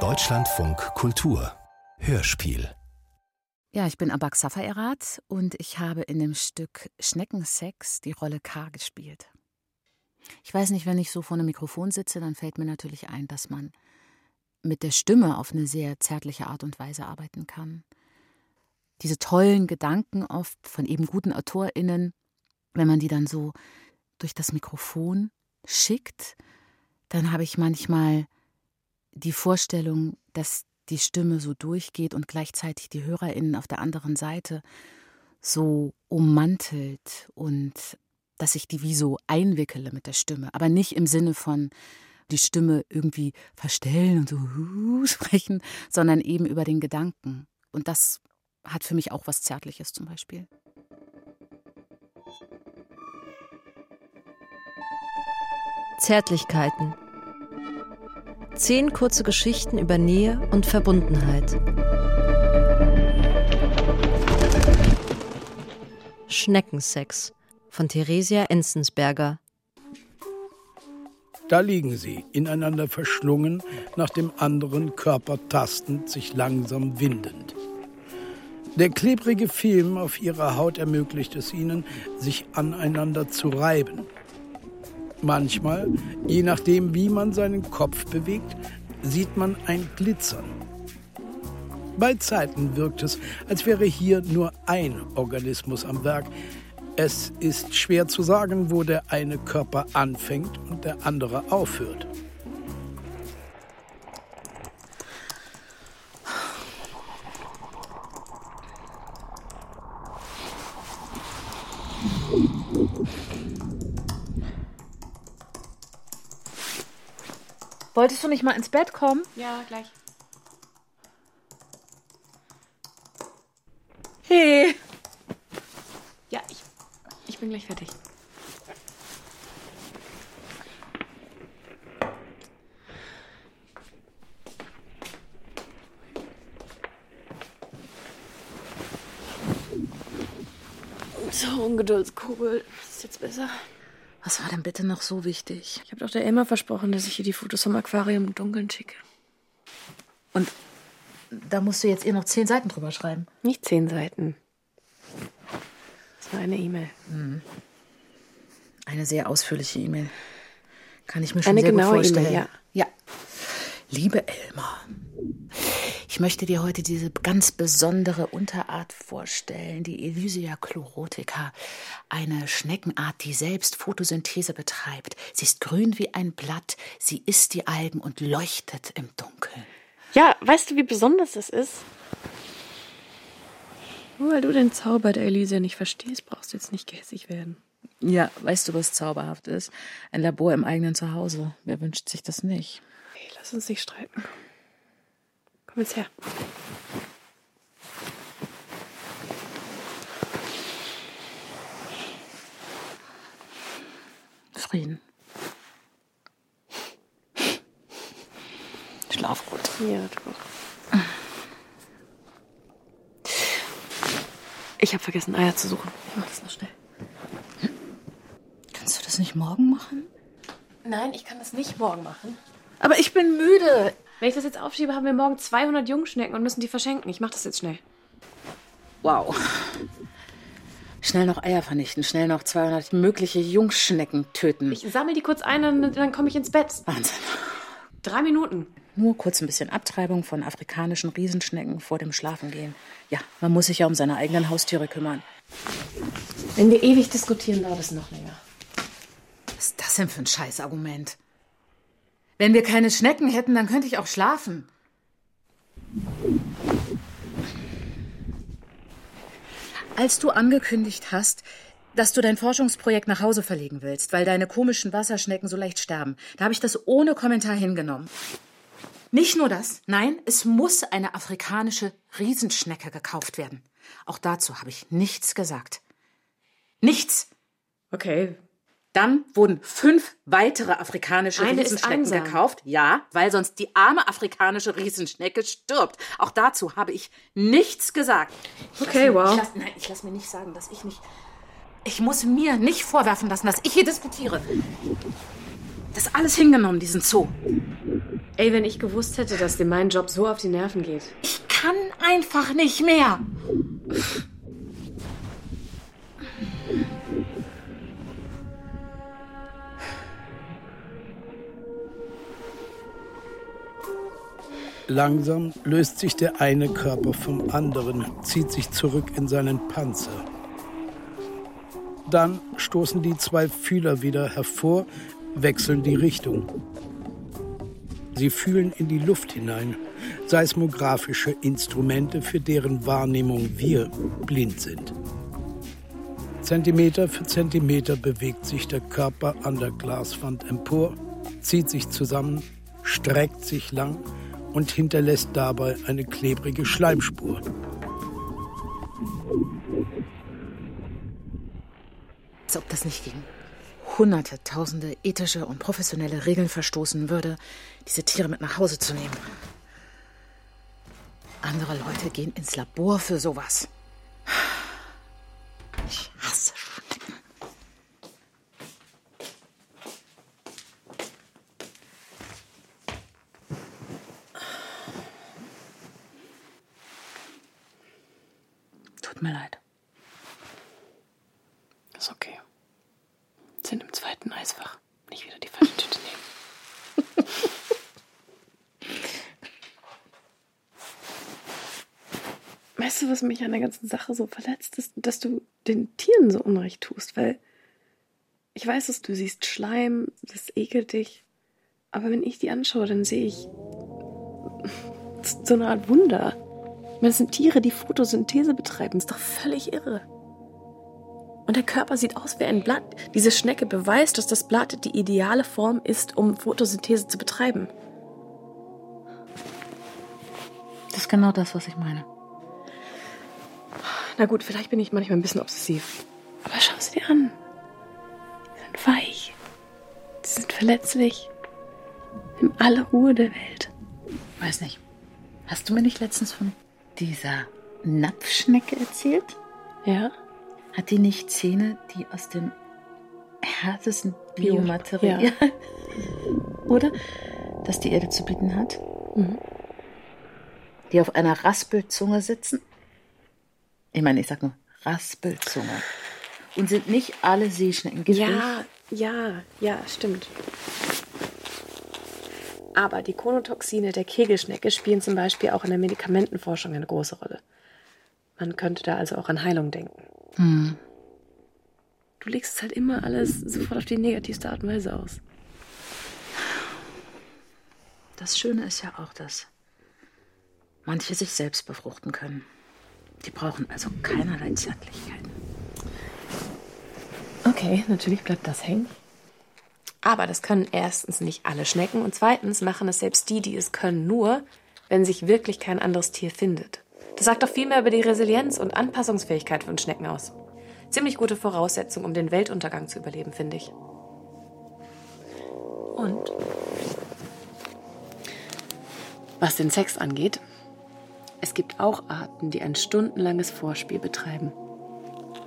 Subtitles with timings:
[0.00, 1.56] Deutschlandfunk Kultur
[1.98, 2.74] Hörspiel
[3.72, 8.68] ja, ich bin Abak Safaerat und ich habe in dem Stück Schneckensex die Rolle K
[8.70, 9.30] gespielt.
[10.44, 13.28] Ich weiß nicht, wenn ich so vor einem Mikrofon sitze, dann fällt mir natürlich ein,
[13.28, 13.72] dass man
[14.62, 17.82] mit der Stimme auf eine sehr zärtliche Art und Weise arbeiten kann.
[19.02, 22.12] Diese tollen Gedanken oft von eben guten AutorInnen,
[22.74, 23.52] wenn man die dann so
[24.18, 25.30] durch das Mikrofon
[25.66, 26.36] schickt,
[27.08, 28.26] dann habe ich manchmal
[29.12, 34.62] die Vorstellung, dass die Stimme so durchgeht und gleichzeitig die HörerInnen auf der anderen Seite
[35.40, 37.98] so ummantelt und
[38.38, 41.70] dass ich die wie so einwickele mit der Stimme, aber nicht im Sinne von
[42.30, 47.46] die Stimme irgendwie verstellen und so uh, sprechen, sondern eben über den Gedanken.
[47.70, 48.20] Und das
[48.64, 50.48] hat für mich auch was Zärtliches zum Beispiel.
[55.98, 56.94] Zärtlichkeiten
[58.54, 61.58] Zehn kurze Geschichten über Nähe und Verbundenheit.
[66.28, 67.32] Schneckensex
[67.70, 69.40] von Theresia Enzensberger.
[71.48, 73.62] Da liegen sie, ineinander verschlungen,
[73.96, 77.54] nach dem anderen Körper tastend, sich langsam windend.
[78.74, 81.84] Der klebrige Film auf ihrer Haut ermöglicht es ihnen,
[82.18, 84.06] sich aneinander zu reiben.
[85.26, 85.88] Manchmal,
[86.28, 88.56] je nachdem, wie man seinen Kopf bewegt,
[89.02, 90.44] sieht man ein Glitzern.
[91.98, 93.18] Bei Zeiten wirkt es,
[93.48, 96.26] als wäre hier nur ein Organismus am Werk.
[96.94, 102.06] Es ist schwer zu sagen, wo der eine Körper anfängt und der andere aufhört.
[117.96, 119.22] Wolltest du nicht mal ins Bett kommen?
[119.36, 119.86] Ja, gleich.
[124.20, 124.74] Hey.
[126.28, 126.58] Ja, ich,
[127.26, 127.88] ich bin gleich fertig.
[141.30, 142.62] So, Ungeduldskugel.
[142.90, 143.48] Ist jetzt besser?
[144.26, 145.80] Was war denn bitte noch so wichtig?
[145.84, 148.68] Ich habe doch der Emma versprochen, dass ich ihr die Fotos vom Aquarium im Dunkeln
[148.68, 148.96] schicke.
[150.32, 150.48] Und
[151.30, 153.28] da musst du jetzt ihr noch zehn Seiten drüber schreiben.
[153.44, 154.34] Nicht zehn Seiten.
[156.18, 156.90] Das war eine E-Mail.
[157.08, 157.40] Hm.
[158.86, 160.10] Eine sehr ausführliche E-Mail.
[161.06, 162.26] Kann ich mir schon eine sehr genaue gut vorstellen.
[162.26, 162.86] E-Mail, ja.
[162.86, 162.86] ja.
[163.90, 164.80] Liebe Elmar,
[166.08, 171.52] ich möchte dir heute diese ganz besondere Unterart vorstellen, die Elysia chlorotica,
[172.08, 175.16] eine Schneckenart, die selbst Photosynthese betreibt.
[175.32, 179.66] Sie ist grün wie ein Blatt, sie isst die Algen und leuchtet im Dunkeln.
[180.14, 181.74] Ja, weißt du, wie besonders das ist?
[184.18, 187.56] Nur weil du den Zauber der Elysia nicht verstehst, brauchst du jetzt nicht gehässig werden.
[188.00, 189.70] Ja, weißt du, was zauberhaft ist?
[190.12, 191.54] Ein Labor im eigenen Zuhause.
[191.64, 192.82] Wer wünscht sich das nicht?
[193.14, 194.24] Hey, lass uns nicht streiten.
[195.76, 196.06] Komm jetzt her.
[204.56, 205.02] Frieden.
[209.10, 209.60] Schlaf gut.
[209.80, 210.98] Ja, du auch.
[214.78, 215.92] Ich habe vergessen, Eier zu suchen.
[216.08, 216.70] Ich mach das noch schnell.
[218.72, 220.04] Kannst du das nicht morgen machen?
[220.84, 222.38] Nein, ich kann das nicht morgen machen.
[222.78, 223.94] Aber ich bin müde.
[224.20, 227.10] Wenn ich das jetzt aufschiebe, haben wir morgen 200 Jungschnecken und müssen die verschenken.
[227.10, 227.78] Ich mach das jetzt schnell.
[229.02, 229.36] Wow.
[231.02, 234.72] Schnell noch Eier vernichten, schnell noch 200 mögliche Jungschnecken töten.
[234.72, 236.72] Ich sammle die kurz ein und dann komme ich ins Bett.
[236.86, 237.14] Wahnsinn.
[238.02, 238.66] Drei Minuten.
[238.96, 242.74] Nur kurz ein bisschen Abtreibung von afrikanischen Riesenschnecken vor dem Schlafengehen.
[243.10, 245.22] Ja, man muss sich ja um seine eigenen Haustiere kümmern.
[246.56, 248.34] Wenn wir ewig diskutieren, dauert es noch länger.
[249.54, 251.18] Was ist das denn für ein Scheißargument?
[252.38, 254.68] Wenn wir keine Schnecken hätten, dann könnte ich auch schlafen.
[259.96, 261.42] Als du angekündigt hast,
[261.94, 266.16] dass du dein Forschungsprojekt nach Hause verlegen willst, weil deine komischen Wasserschnecken so leicht sterben,
[266.36, 268.08] da habe ich das ohne Kommentar hingenommen.
[269.10, 273.62] Nicht nur das, nein, es muss eine afrikanische Riesenschnecke gekauft werden.
[274.04, 275.80] Auch dazu habe ich nichts gesagt.
[276.82, 277.30] Nichts.
[277.90, 278.36] Okay,
[278.96, 282.62] dann wurden fünf weitere afrikanische Eine Riesenschnecken gekauft.
[282.64, 285.96] Ja, weil sonst die arme afrikanische Riesenschnecke stirbt.
[286.16, 288.32] Auch dazu habe ich nichts gesagt.
[288.74, 289.30] Ich Okay, mir, wow.
[289.32, 290.98] Ich lass, nein, ich lasse mir nicht sagen, dass ich nicht.
[291.84, 294.40] Ich muss mir nicht vorwerfen lassen, dass ich hier diskutiere.
[295.94, 297.28] Das alles hingenommen, diesen Zoo.
[298.36, 301.02] Ey, wenn ich gewusst hätte, dass dir mein Job so auf die Nerven geht.
[301.22, 303.20] Ich kann einfach nicht mehr.
[314.88, 320.24] Langsam löst sich der eine Körper vom anderen, zieht sich zurück in seinen Panzer.
[322.08, 324.86] Dann stoßen die zwei Fühler wieder hervor,
[325.34, 326.46] wechseln die Richtung.
[328.14, 329.74] Sie fühlen in die Luft hinein,
[330.28, 333.90] seismografische Instrumente, für deren Wahrnehmung wir
[334.24, 334.94] blind sind.
[336.42, 340.94] Zentimeter für Zentimeter bewegt sich der Körper an der Glaswand empor,
[341.40, 342.40] zieht sich zusammen,
[342.84, 343.98] streckt sich lang
[344.56, 347.42] und hinterlässt dabei eine klebrige Schleimspur.
[352.46, 353.22] Als ob das nicht gegen
[353.98, 357.36] hunderte, tausende ethische und professionelle Regeln verstoßen würde,
[357.86, 359.14] diese Tiere mit nach Hause zu nehmen.
[361.42, 363.68] Andere Leute gehen ins Labor für sowas.
[365.86, 367.12] Ich hasse Schnecken.
[379.02, 379.58] Tut mir leid.
[381.96, 382.38] Ist okay.
[383.66, 384.78] Sind im zweiten Eisfach.
[385.16, 387.26] Nicht wieder die falsche Tüte nehmen.
[392.76, 394.92] weißt du, was mich an der ganzen Sache so verletzt ist?
[394.96, 397.38] Dass du den Tieren so Unrecht tust, weil
[398.52, 401.24] ich weiß, dass du siehst Schleim, das ekelt dich.
[401.92, 403.36] Aber wenn ich die anschaue, dann sehe ich
[405.22, 406.36] so eine Art Wunder.
[407.00, 408.98] Das sind Tiere, die Photosynthese betreiben.
[408.98, 410.02] Das ist doch völlig irre.
[411.46, 412.82] Und der Körper sieht aus wie ein Blatt.
[413.14, 417.68] Diese Schnecke beweist, dass das Blatt die ideale Form ist, um Photosynthese zu betreiben.
[420.90, 422.04] Das ist genau das, was ich meine.
[424.18, 426.04] Na gut, vielleicht bin ich manchmal ein bisschen obsessiv.
[426.44, 427.30] Aber schau sie dir an.
[428.56, 429.34] Die sind weich.
[430.22, 431.28] Sie sind verletzlich.
[432.40, 433.70] Nimm alle Ruhe der Welt.
[434.40, 434.80] Weiß nicht.
[435.46, 436.52] Hast du mir nicht letztens von
[436.98, 437.44] dieser
[437.84, 439.36] Napfschnecke erzählt?
[439.84, 440.10] Ja?
[440.76, 442.52] Hat die nicht Zähne, die aus dem
[443.42, 445.32] härtesten Biomaterial, Ja.
[446.66, 446.92] oder?
[447.64, 448.78] Das die Erde zu bieten hat?
[449.16, 449.38] Mhm.
[450.92, 452.60] Die auf einer Raspelzunge sitzen?
[453.92, 454.52] Ich meine, ich sag nur
[454.82, 455.82] Raspelzunge.
[456.56, 458.28] Und sind nicht alle Seeschnecken giftig?
[458.28, 460.26] Ja, ja, ja, stimmt.
[462.74, 467.40] Aber die Konotoxine der Kegelschnecke spielen zum Beispiel auch in der Medikamentenforschung eine große Rolle.
[468.38, 470.02] Man könnte da also auch an Heilung denken.
[470.36, 470.76] Hm.
[472.20, 475.20] Du legst es halt immer alles sofort auf die negativste Art und Weise aus.
[478.16, 479.46] Das Schöne ist ja auch, dass
[480.84, 482.44] manche sich selbst befruchten können.
[483.24, 485.30] Die brauchen also keinerlei Zärtlichkeiten.
[487.44, 488.86] Okay, natürlich bleibt das hängen.
[490.00, 493.72] Aber das können erstens nicht alle Schnecken und zweitens machen es selbst die, die es
[493.72, 494.42] können, nur,
[494.88, 496.80] wenn sich wirklich kein anderes Tier findet.
[497.16, 500.32] Das sagt doch viel mehr über die Resilienz und Anpassungsfähigkeit von Schnecken aus.
[500.90, 503.72] Ziemlich gute Voraussetzung, um den Weltuntergang zu überleben, finde ich.
[505.96, 506.30] Und
[509.40, 510.40] was den Sex angeht,
[511.40, 514.52] es gibt auch Arten, die ein stundenlanges Vorspiel betreiben.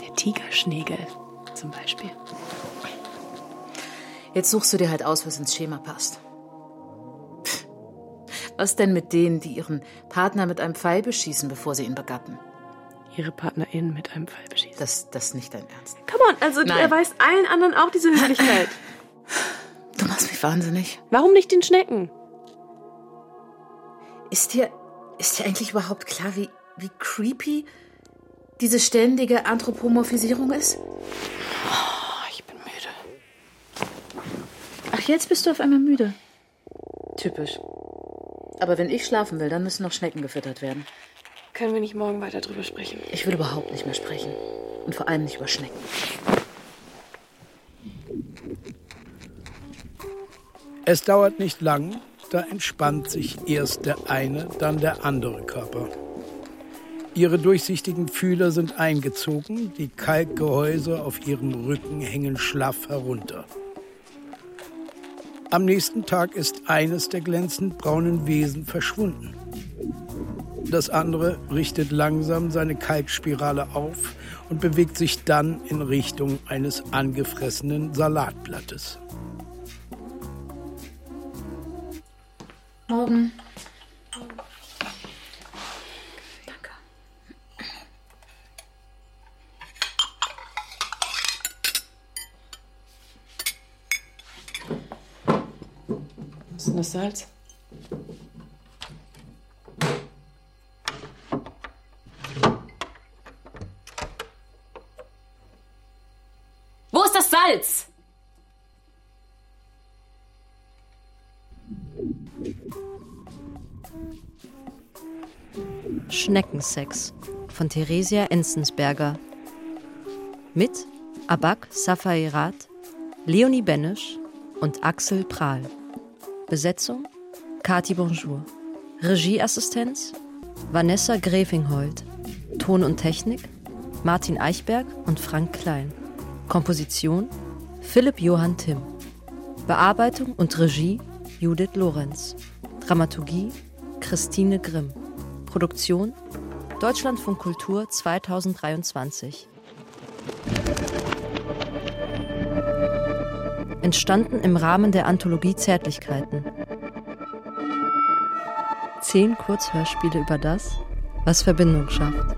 [0.00, 0.98] Der Tigerschnägel
[1.54, 2.10] zum Beispiel.
[4.34, 6.18] Jetzt suchst du dir halt aus, was ins Schema passt.
[8.56, 12.38] Was denn mit denen, die ihren Partner mit einem Pfeil beschießen, bevor sie ihn begatten?
[13.16, 14.78] Ihre Partnerin mit einem Pfeil beschießen.
[14.78, 15.96] Das, das ist nicht dein Ernst.
[16.10, 16.78] Come on, also du Nein.
[16.78, 18.68] erweist allen anderen auch diese Höflichkeit.
[19.96, 21.00] Du machst mich wahnsinnig.
[21.10, 22.10] Warum nicht den Schnecken?
[24.30, 24.68] Ist dir,
[25.18, 27.64] ist dir eigentlich überhaupt klar, wie, wie creepy
[28.60, 30.78] diese ständige Anthropomorphisierung ist?
[30.78, 33.88] Oh, ich bin müde.
[34.92, 36.12] Ach, jetzt bist du auf einmal müde.
[37.16, 37.58] Typisch.
[38.60, 40.86] Aber wenn ich schlafen will, dann müssen noch Schnecken gefüttert werden.
[41.52, 43.00] Können wir nicht morgen weiter drüber sprechen?
[43.12, 44.32] Ich will überhaupt nicht mehr sprechen.
[44.86, 45.78] Und vor allem nicht über Schnecken.
[50.84, 55.88] Es dauert nicht lang, da entspannt sich erst der eine, dann der andere Körper.
[57.14, 63.44] Ihre durchsichtigen Fühler sind eingezogen, die Kalkgehäuse auf ihrem Rücken hängen schlaff herunter.
[65.54, 69.36] Am nächsten Tag ist eines der glänzend braunen Wesen verschwunden.
[70.68, 74.16] Das andere richtet langsam seine Kalkspirale auf
[74.50, 78.98] und bewegt sich dann in Richtung eines angefressenen Salatblattes.
[82.88, 83.30] Morgen.
[96.74, 97.28] Denn das Salz?
[106.90, 107.86] Wo ist das Salz?
[116.08, 117.14] Schneckensex
[117.50, 119.16] von Theresia Enzensberger.
[120.54, 120.72] Mit
[121.28, 122.68] Abak Safairat,
[123.26, 124.18] Leonie Benisch
[124.60, 125.62] und Axel Prahl.
[126.54, 127.08] Besetzung
[127.64, 128.40] Kati Bonjour.
[129.02, 130.12] Regieassistenz
[130.70, 132.04] Vanessa Grefinghold.
[132.60, 133.48] Ton und Technik
[134.04, 135.92] Martin Eichberg und Frank Klein.
[136.46, 137.28] Komposition
[137.80, 138.80] Philipp Johann Timm.
[139.66, 141.00] Bearbeitung und Regie
[141.40, 142.36] Judith Lorenz.
[142.86, 143.50] Dramaturgie
[143.98, 144.92] Christine Grimm.
[145.46, 146.12] Produktion
[146.78, 149.48] Deutschlandfunk Kultur 2023
[153.84, 156.44] entstanden im Rahmen der Anthologie Zärtlichkeiten.
[159.02, 160.78] Zehn Kurzhörspiele über das,
[161.26, 162.34] was Verbindung schafft.